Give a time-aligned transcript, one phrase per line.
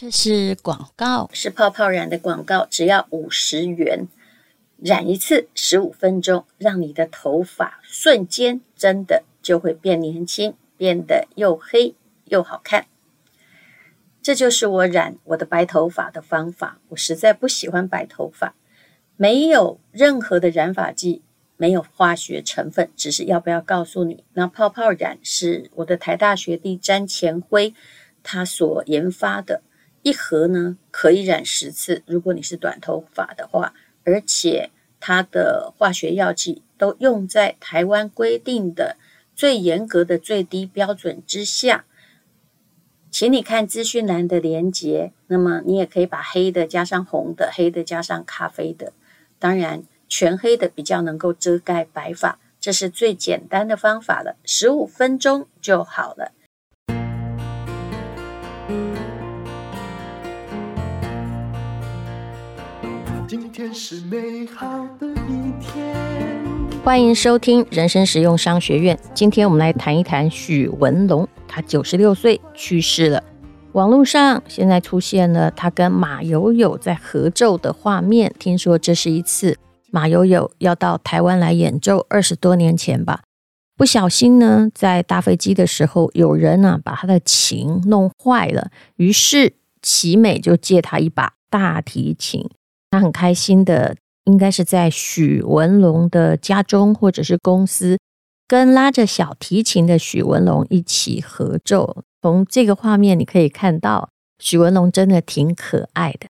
[0.00, 4.08] 这是广告，是泡泡染的广告，只要五十元，
[4.78, 11.94] 染一次十五分钟，让你的头发瞬间真的就会变年轻，变得又黑
[12.24, 12.86] 又好看。
[14.22, 16.78] 这就是我染我的白头发的方法。
[16.88, 18.54] 我实在不喜欢白头发，
[19.18, 21.20] 没有任何的染发剂，
[21.58, 27.74] 没有化学成分，只是要不要告诉你，那泡泡染是我的台大学弟詹前辉
[28.22, 29.60] 他所研发的。
[30.02, 33.74] 一盒呢可以染十次，如果你是短头发的话，
[34.04, 38.96] 而且它的化学药剂都用在台湾规定的
[39.34, 41.84] 最严格的最低标准之下。
[43.10, 48.92] 请你看资讯栏的连接，那么你也可以把黑的加上红的，黑的加上咖啡的，
[49.38, 56.32] 当然全黑的比较能够遮盖白发，这是最简单的方法了，十五分钟就好了。
[63.30, 64.66] 今天是美好
[64.98, 65.94] 的一天。
[66.82, 68.98] 欢迎收听人生实用商学院。
[69.14, 73.22] 今天我们来谈一谈许文龙，他九十六岁去世了。
[73.70, 79.56] 网络上现在出现了他跟马友友在合奏的画面，听说这是一次
[79.92, 83.20] 马友友要到台湾来演奏，二十多年前吧。
[83.76, 92.50] 不小心呢，在搭飞机的时候，有人呢、啊、把他的琴弄坏了，于是奇美就借他一把大提琴。
[92.90, 97.98] 他很开心的，应该是在许文龙的家中或者是公司，
[98.48, 102.02] 跟拉着小提琴的许文龙一起合奏。
[102.20, 106.26] 从这个画面你可以看到，许文龙真的挺可爱的。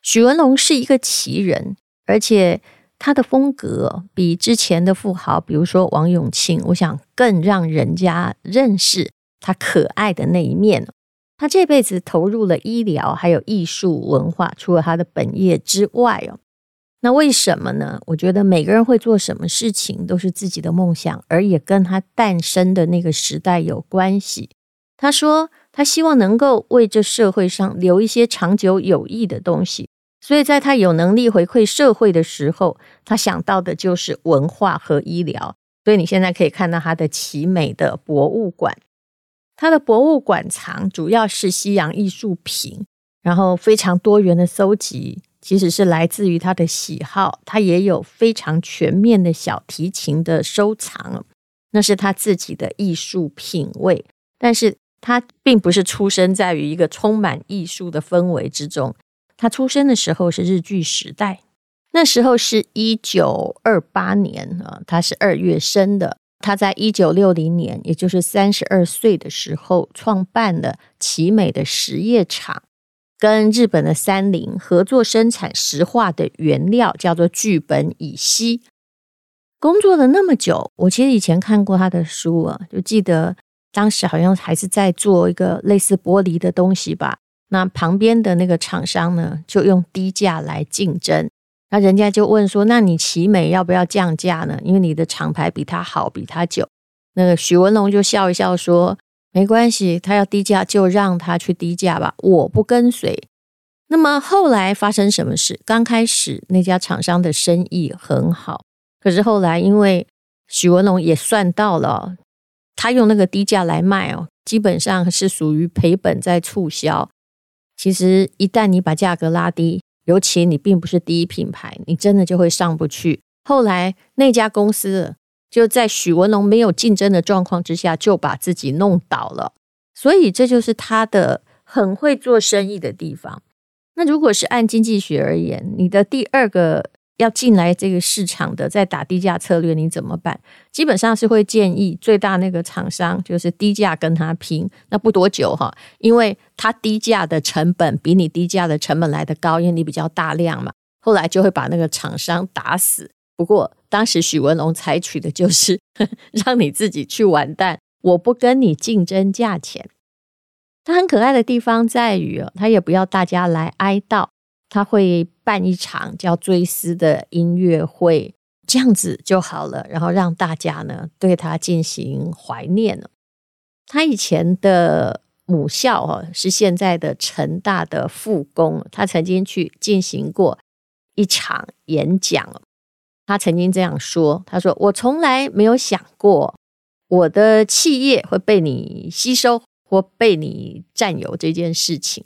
[0.00, 2.62] 许文龙是一个奇人，而且
[2.98, 9.10] 他的风格比之前的富豪，比如说王永庆，我想更让人家认识
[9.40, 10.86] 他可爱的那一面。
[11.40, 16.38] 他这辈子投入了医疗，还有艺术文化，除了他的本业之外哦，
[17.00, 17.98] 那为什么呢？
[18.08, 24.50] 我觉得每个人会做什么事情都是自己的梦想，而也跟他诞生的那个时代有关系。
[24.98, 29.88] 他说他希望能够为这社会上留一些长久有益的东西，
[30.20, 32.76] 所以在他有能力回馈社会的时候，
[33.06, 35.56] 他想到的就是文化和医疗。
[35.86, 38.76] 所以你现在可以看到他的奇美的博物馆。
[39.60, 42.82] 他的博物馆藏主要是西洋艺术品，
[43.20, 47.40] 然后非常多元的搜集，其实是来自于他的喜好。
[47.44, 51.26] 他也有非常全面的小提琴的收藏，
[51.72, 54.02] 那是他自己的艺术品味。
[54.38, 58.94] 但是他并不是出生在于一个充满艺术的氛围之中。
[59.36, 61.40] 他出生的时候是日据时代，
[61.92, 66.16] 那时候是一九二八年啊，他是二月生的。
[66.40, 72.62] 他在一九六零年，也就是三十二岁的时候，创办了奇美的实业厂，
[73.18, 78.62] 跟日本的三菱合作生产石化的原料，叫做聚苯乙烯。
[79.58, 83.36] 工作了那么久，我其实以前看过他的书啊，就记得
[83.70, 87.18] 当时好像还是在做一个类似玻璃的东西吧。
[87.50, 91.28] 那旁边的那个厂商呢，就用低价来竞争。
[91.70, 94.58] 那人家就问说：“那你奇美要不要降价呢？
[94.64, 96.68] 因为你的厂牌比他好，比他久。”
[97.14, 98.98] 那个许文龙就笑一笑说
[99.32, 103.22] ：“没关系，他要低价就让他去低价吧，我不跟随。”
[103.88, 105.60] 那么后来发生什么事？
[105.64, 108.62] 刚开始那家厂商的生意很好，
[109.00, 110.06] 可是后来因为
[110.46, 112.16] 许文龙也算到了，
[112.76, 117.08] 他用那个低价来卖哦，基本上是属于赔本在促销。
[117.76, 123.20] 其实一旦你把价格拉低，尤其你并不是第一品牌，你真的就会上不去。
[123.44, 125.14] 后来那家公司
[125.48, 129.52] 就在许文龙没有竞争的状况之下，就把自己弄倒了。
[129.94, 133.42] 所以这就是他的很会做生意的地方。
[133.94, 136.90] 那如果是按经济学而言，你的第二个。
[137.20, 140.40] 要进来这个市场的，在打低价策略，你怎么办？
[140.72, 144.68] 基本上是会建议最大那个厂商，就是低价跟他拼。
[144.88, 150.72] 那不多久哈，因为他低价的成本比你低价的成本来得高，因为你比较大量嘛。
[151.02, 153.10] 后来就会把那个厂商打死。
[153.36, 155.78] 不过当时许文龙采取的就是
[156.44, 159.88] 让你自己去完蛋，我不跟你竞争价钱。
[160.82, 164.28] 他很可爱的地方在于，他也不要大家来哀悼。
[164.70, 168.34] 他会办一场叫追思的音乐会，
[168.66, 173.02] 这样子就好了，然后让大家呢对他进行怀念。
[173.86, 180.56] 他以前的母校哈是现在的成大的附工，他曾经去进行过
[181.16, 182.62] 一场演讲。
[183.26, 186.54] 他曾经这样说：“他说我从来没有想过
[187.08, 192.24] 我的企业会被你吸收或被你占有这件事情。”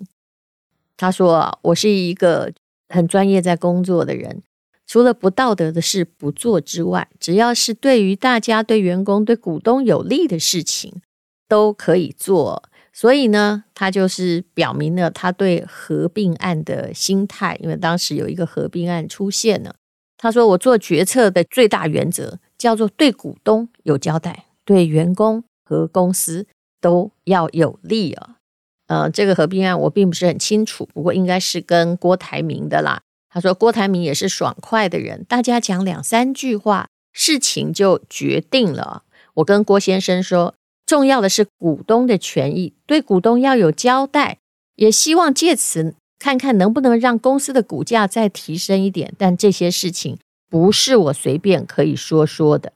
[0.97, 2.53] 他说：“我是一个
[2.89, 4.43] 很专业在工作的人，
[4.87, 11.03] 除了不道德的事不做之外，只要是对于大家、对员工、对股东有利的事情，
[11.49, 12.63] 都可以做。
[12.93, 19.75] 所以呢，他就是表明了他对合并案的心态，因为当时有一个合并案出现了。
[20.17, 26.47] 他说：‘我做决策的最大原则叫做对股东有交代，对员工和公司
[26.81, 28.37] 都要有利啊。’”
[28.87, 33.01] 呃，这个合并案我并不是很清楚，不过应该是跟郭台铭的啦。
[33.31, 39.03] 他说郭台铭也是爽快的人，大家讲两三句话，事情就决定了。
[39.35, 40.55] 我跟郭先生说，
[40.87, 44.39] 重要的是股东的权益，对股东要有交代，
[44.77, 49.13] 也希望借此看看能不能让公司的股价再提升一点。
[49.19, 52.73] 但这些事情不是我随便可以说说的。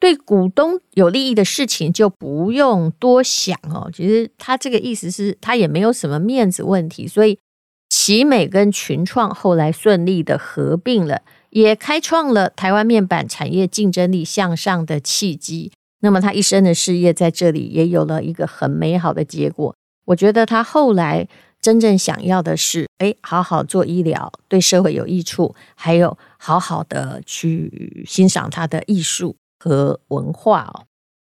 [0.00, 3.90] 对股东有利益的事情就不用多想哦。
[3.92, 7.38] 其实他这个意思是他也没有什么面子问题，所以
[7.88, 15.72] 奇美跟群创后来顺利的合并了，也开创了台湾面板产业竞争力向上的契机。
[16.00, 19.74] 那么他一生的事业在这里也有了一个很美好的结果。
[20.04, 21.26] 我觉得他后来
[21.60, 29.34] 真正想要的是，哎，好好做医疗，对社会有益处，还有好好的去欣赏他的艺术。
[29.58, 30.86] 和文化哦，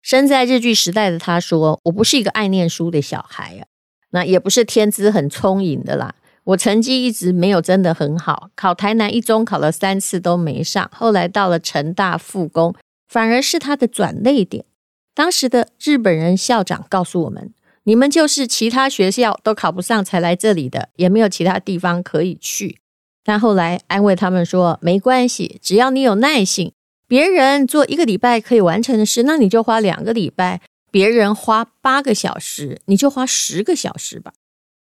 [0.01, 3.65] 生在日据时代的他说：“我不是一个爱念书的小孩啊，
[4.11, 6.15] 那也不是天资很聪颖的啦。
[6.45, 12.73] 我成绩一直没有真的很好，考台南一中考了三次都没上，后来到了成大复工，
[13.07, 14.65] 反而是他的转捩点。
[15.13, 22.79] 当时的日本人校长告诉我们：你们就是其他学校都考不上才来这里的，也没有其他地方可以去。
[23.23, 26.71] 但后来安慰他们说：没关系，只要你有耐性。”
[27.09, 30.59] 别人做一个礼拜可以完成的事，那你就花两个礼拜；
[30.91, 34.31] 别人花八个小时，你就花十个小时吧。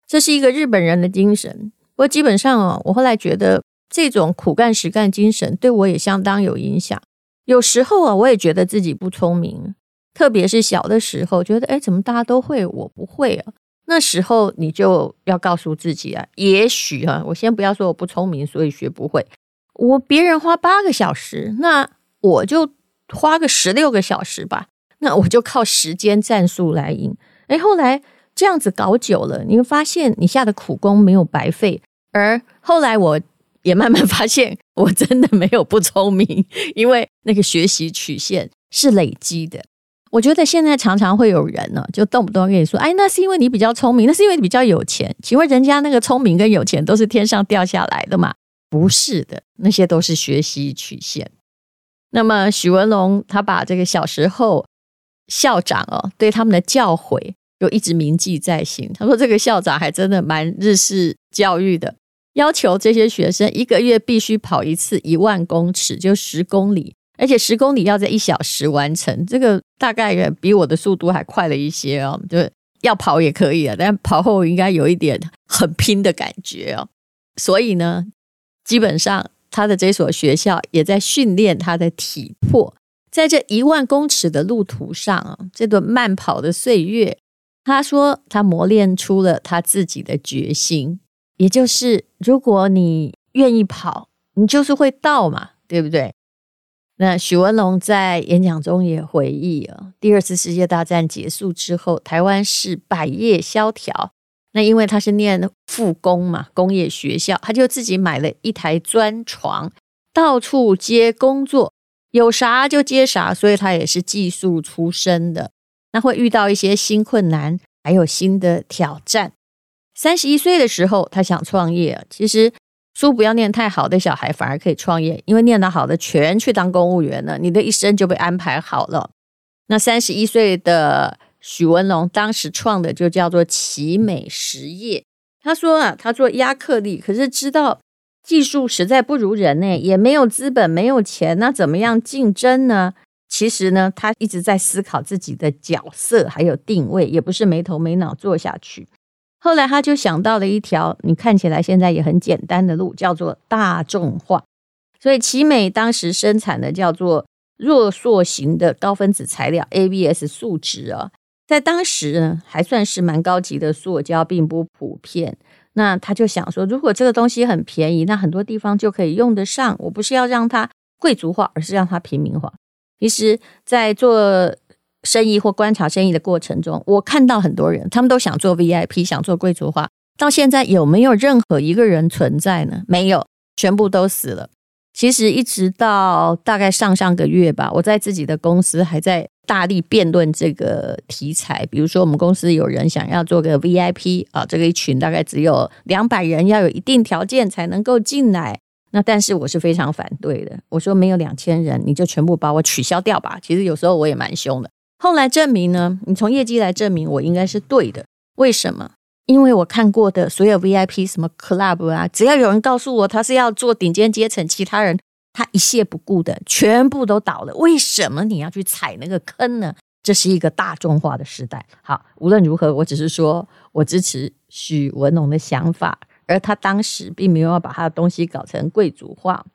[0.08, 1.72] 这是一个日本人的精神。
[1.96, 3.62] 不过基本上哦，我后来觉得
[3.92, 7.00] 这种苦干实干精神对我也相当有影响。
[7.46, 9.76] 有时候啊，我也觉得自己不聪明，
[10.16, 13.54] 特别是小的时候，觉得哎，怎么大家都会，我不会啊？
[13.86, 19.24] 那时候你就要告诉自己啊，也许啊，我先不要说我不聪明，所以学不会。
[19.76, 21.88] 我别人花八个小时，那。
[22.22, 22.72] 我就
[23.14, 24.68] 花个十六个小时吧，
[25.00, 27.16] 那我就靠时间战术来赢。
[27.48, 28.02] 哎，后来
[28.36, 31.82] 这样子搞久了，你会发现你下的苦功没有白费。
[32.12, 33.20] 而后来我
[33.64, 36.46] 也慢慢 发现，我真的没有不聪明，
[36.76, 39.64] 因为那个学习曲线是累积的。
[40.12, 48.34] 我觉得现在常常会有人呢，就动不动跟你说：“哎，那是因为你比较聪明，那是因为你比较有钱。”请问人家那个聪明跟有钱都是天上掉下来的吗？
[48.72, 51.30] 不是的，那些都是学习曲线。
[52.12, 54.66] 那么许文龙他把这个小时候
[55.28, 58.90] 校长哦对他们的教诲就一直铭记在心。
[58.96, 61.96] 他说这个校长还真的蛮日式教育的，
[62.34, 69.26] 要求这些学生一个月必须跑一次一万公尺，就十公里，而且十公里要在一小时完成。
[69.26, 72.38] 这个大概比我的速度还快了一些哦，就
[72.82, 76.88] 要跑也可以啊，但跑后应该有一点很拼的感觉哦。
[77.36, 78.06] 所以呢，
[78.66, 79.30] 基本上。
[79.52, 82.76] 他的这所学校也在训练他的体魄，
[83.12, 87.18] 在这一万公尺的路途上啊，这段慢跑的岁月，
[87.64, 91.00] 他说他磨练出了他自己的决心，
[91.38, 96.14] 也就是如果你愿意跑，你就是会到嘛，对不对？
[96.98, 104.12] 那许文龙在演讲中也回忆啊，第二次世界大战结束之后，台湾是百业萧条。
[104.52, 109.72] 那因为他是念复工嘛，工业学校，他就自己买了一台钻床，
[110.12, 111.72] 到处接工作，
[112.10, 115.52] 有啥就接啥，所以他也是技术出身的。
[115.94, 119.34] 那会遇到一些新困难，还有新的挑战。
[119.94, 122.04] 三十一岁的时候，他想创业。
[122.10, 122.52] 其实
[122.96, 129.12] 书不要念太好的小孩反而可以创业，因为念得好的全去当公务员了，你的一生就被安排好了。
[129.68, 131.20] 那三十一岁的。
[131.42, 135.04] 许文龙当时创的就叫做奇美实业。
[135.42, 137.80] 他说啊，他做压克力，可是知道
[138.22, 142.94] 技术实在不如人呢，也没有资本，没有钱，那怎么样竞争呢？
[143.30, 148.88] 其实呢，他一直在思考自己的角色还有定位，也不是没头没脑做下去。
[149.40, 154.44] 后来他就想到了一条你看起来现在也很简单的路，叫做大众化。
[155.00, 161.12] 所以奇美当时生产的叫做弱塑型的高分子材料 ABS 树脂啊。
[161.50, 165.36] 在当时呢，还算是蛮高级的塑胶，并不普遍。
[165.74, 169.76] 那他就想说，如果这个东西很便宜，那很多地方就可以用得上。
[169.80, 172.54] 我不是要让它贵族化，而是让它平民化。
[173.00, 174.56] 其实，在做
[175.02, 179.90] 生意或观察生意的过程中，我看到很多人，他们都想做 VIP，想做贵族化，
[180.20, 182.84] 到现在有没有任何一个人存在呢？
[182.88, 183.26] 没有，
[183.56, 184.52] 全部都死了。
[184.94, 191.66] 其实一直到大概上上个月吧，我在自己的公司还在大力辩论这个题材。
[191.72, 198.60] 比如说，我们公司有人想要做个 VIP 啊，这个一群大概只有两百人，要有一定条件才能够进来。
[198.92, 203.38] 那但是我是非常反对的，我说没有两千人，你就全部把我取消掉吧。
[203.42, 204.70] 其实有时候我也蛮凶的。
[204.98, 208.04] 后来证明呢，你从业绩来证明我应该是对的。
[208.36, 208.92] 为什么？
[209.30, 214.98] 因为我看过的所有 VIP 什么 club 啊，只要有人告诉我他是要做顶尖阶层，其他人
[215.34, 217.54] 他一屑不顾的，全部都倒了。
[217.58, 219.76] 为什么你要去踩那个坑呢？
[220.02, 221.64] 这是一个大众化的时代。
[221.84, 229.46] 好，无论如何，我只是说我支持许文龙的想法，而他当时并没有把他的东西搞成贵族化。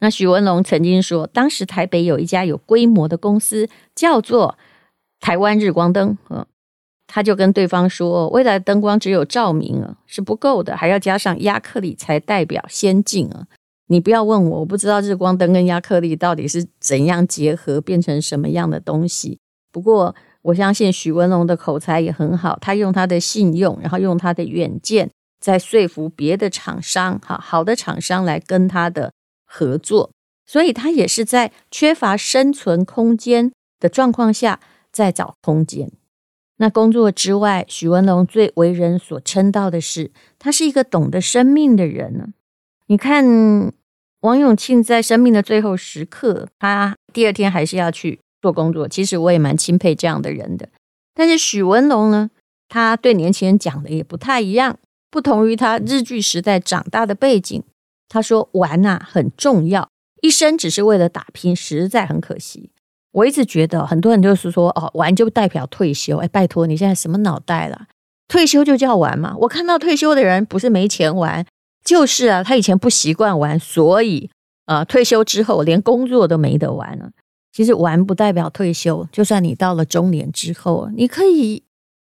[0.00, 4.58] 那许文龙曾经说，当时台北有一家有规模的公司叫做
[5.20, 6.44] 台湾日光灯，嗯。
[7.14, 13.46] 他就跟对方说：“未来灯光只有照明啊是不够的，还要加上亚克力才代表先进啊！
[13.88, 19.38] 你不要问我，我不知道日光灯跟亚克力到底是怎样结合变成什么样的东西。
[19.70, 29.12] 不过我相信许文龙的口才也很好，他用他的信用，然后用他的远见，在说服别的厂商，哈，好的厂商来跟他的
[29.44, 30.10] 合作。
[30.46, 35.92] 所以他也是在缺乏生存空间的状况下，在找空间。”
[36.62, 42.28] 那工作之外，许文龙最为人所称道的是，他是一个懂得生命的人呢。
[42.86, 43.72] 你看，
[44.20, 48.86] 王永庆在生命的最后时刻，他第二天还是要去做工作。
[48.86, 50.68] 其实我也蛮钦佩这样的人的。
[51.12, 52.30] 但是许文龙呢，
[52.68, 54.78] 他对年轻人讲的也不太一样，
[55.10, 57.60] 不同于他日据时代长大的背景。
[58.08, 59.90] 他说玩呐很重要，
[60.20, 62.70] 一生只是为了打拼，实在很可惜。
[63.12, 66.16] 我一直觉得很多人就是说哦，玩就代表退休。
[66.16, 67.86] 哎，拜托你现在什么脑袋了？
[68.26, 69.34] 退休就叫玩嘛？
[69.40, 71.44] 我看到退休的人不是没钱玩，
[71.84, 74.30] 就是啊，他以前不习惯玩，所以
[74.64, 77.10] 啊、退休之后连工作都没得玩了。
[77.52, 81.62] 其实玩不代表退休，就算你到了中年之后，你可以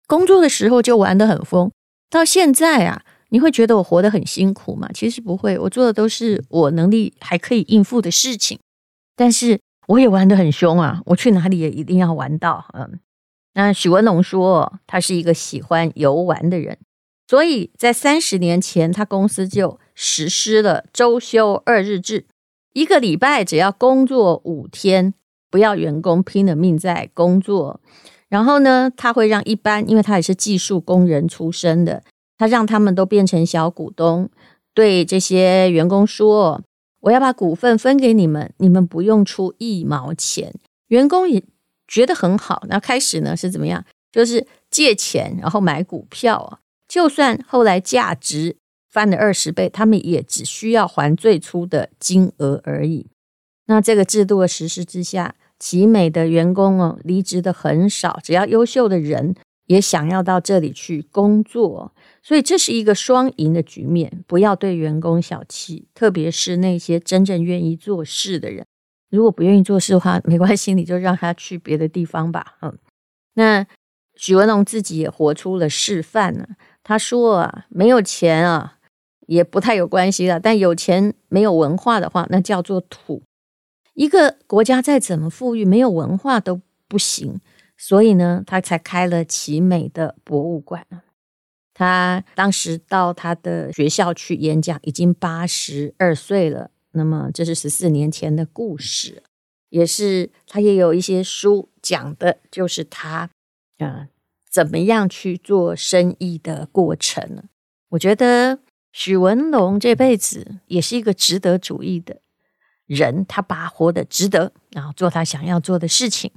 [0.08, 1.70] 工作的时候就玩得很疯。
[2.10, 4.88] 到现在啊，你会觉得我活得很辛苦吗？
[4.92, 8.58] 其实不会，我做的都是我能力还可以应付的事情，
[9.14, 9.60] 但是。
[9.88, 11.00] 我也玩得很凶啊！
[11.06, 12.66] 我去哪里也一定要玩到。
[12.72, 12.98] 嗯，
[13.54, 16.78] 那许文龙说他是一个喜欢游玩的人，
[17.28, 22.26] 所以在三十年前，他公司就实施了周休二日制，
[22.72, 25.14] 一个礼拜只要工作五天，
[25.50, 27.80] 不要员工拼了命在工作。
[28.28, 32.02] 然后呢，他会让一般，因为他也是技术工人出身的，
[32.36, 34.28] 他让他们都变成小股东，
[34.74, 36.60] 对这些员工说。
[37.06, 40.52] 我要把股份分给你们，你们不用出一毛钱。
[40.88, 41.40] 员工也
[41.86, 42.64] 觉得很好。
[42.68, 43.84] 那开始呢是怎么样？
[44.10, 46.58] 就是借钱，然后买股票啊。
[46.88, 48.56] 就算后来价值
[48.90, 53.06] 翻了二十倍，他们也只需要还最初的金额而已。
[53.66, 59.36] 那这个制度的实施之下，奇美的员工哦，离职的很少，只要优秀的人
[59.66, 61.92] 也想要到这里去工作。
[62.22, 68.66] 所以这是一个双赢的局面，不要对员工小气，特别是那些真正愿意做事的人。
[69.10, 72.56] 如果不愿意做事的话，没关系，你就让他去别的地方吧。
[72.62, 72.76] 嗯，
[73.34, 73.64] 那
[74.16, 76.46] 许文龙自己也活出了示范呢。
[76.82, 78.78] 他说啊，没有钱啊，
[79.26, 83.22] 也不太有关系了，但有钱没有文化的话，那叫做土。
[83.94, 87.40] 一个国家再怎么富裕，没有文化都不行。
[87.76, 90.86] 所以呢，他才开了奇美的博物馆。
[91.74, 96.70] 他当时到他的学校去演讲，已经八十二岁了。
[96.92, 99.22] 那么这是十四年前的故事，
[99.68, 103.28] 也是他也有一些书讲的，就是他
[103.76, 104.08] 啊
[104.50, 107.42] 怎么样去做生意的过程。
[107.90, 108.60] 我觉得
[108.92, 112.22] 许文龙这辈子也是一个值得主义的
[112.86, 116.32] 人，他把活得值得，然后做他想要做的事情，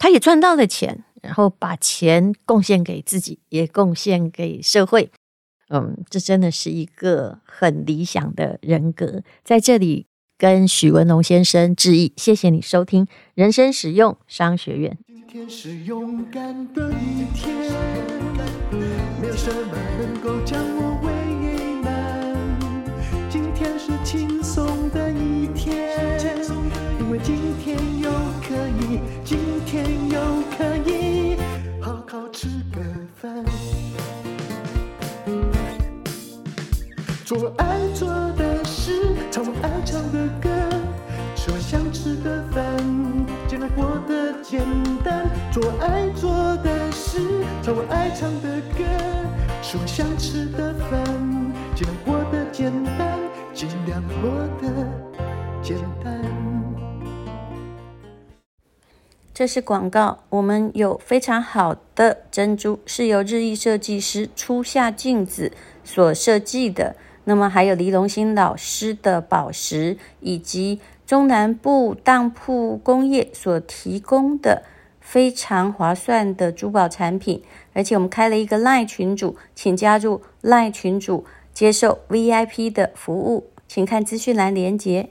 [0.00, 1.04] 他也赚到了钱。
[1.22, 5.10] 然后把钱贡献给自己，也贡献给社会。
[5.68, 9.22] 嗯，这真的是一个很理想的人格。
[9.44, 10.06] 在这里
[10.38, 14.96] 跟许文龙先生致意，谢谢你收听人生实用商学院。
[15.06, 17.54] 今天是勇敢的一天，
[19.20, 20.99] 没有什么能够将我
[29.30, 30.20] 今天又
[30.58, 31.36] 可以
[31.80, 32.82] 好好吃个
[33.14, 33.44] 饭。
[37.24, 40.50] 做爱做的事，唱我爱唱的歌，
[41.36, 42.76] 吃我想吃的饭，
[43.46, 44.66] 尽量过得简
[45.04, 47.20] 单，做爱做的事，
[47.62, 48.82] 唱我爱唱的歌。
[49.62, 51.04] 吃我想吃的饭，
[51.76, 53.16] 尽量过得简单，
[53.54, 54.28] 尽量过
[54.60, 54.84] 得
[55.62, 56.19] 简单。
[59.40, 65.50] 这是广告，我们有非常好的珍珠，是由日裔设计师初夏静子
[65.82, 66.94] 所设计的。
[67.24, 74.62] 那么还有黎龙兴老师的宝石，以及中南部当铺工业所提供的
[75.00, 77.42] 非常划算的珠宝产品，
[77.72, 85.08] 而且我们开了一个 LINE 群组，请加入 LINE 群组接受 VIP 的服务，请看资讯栏连接。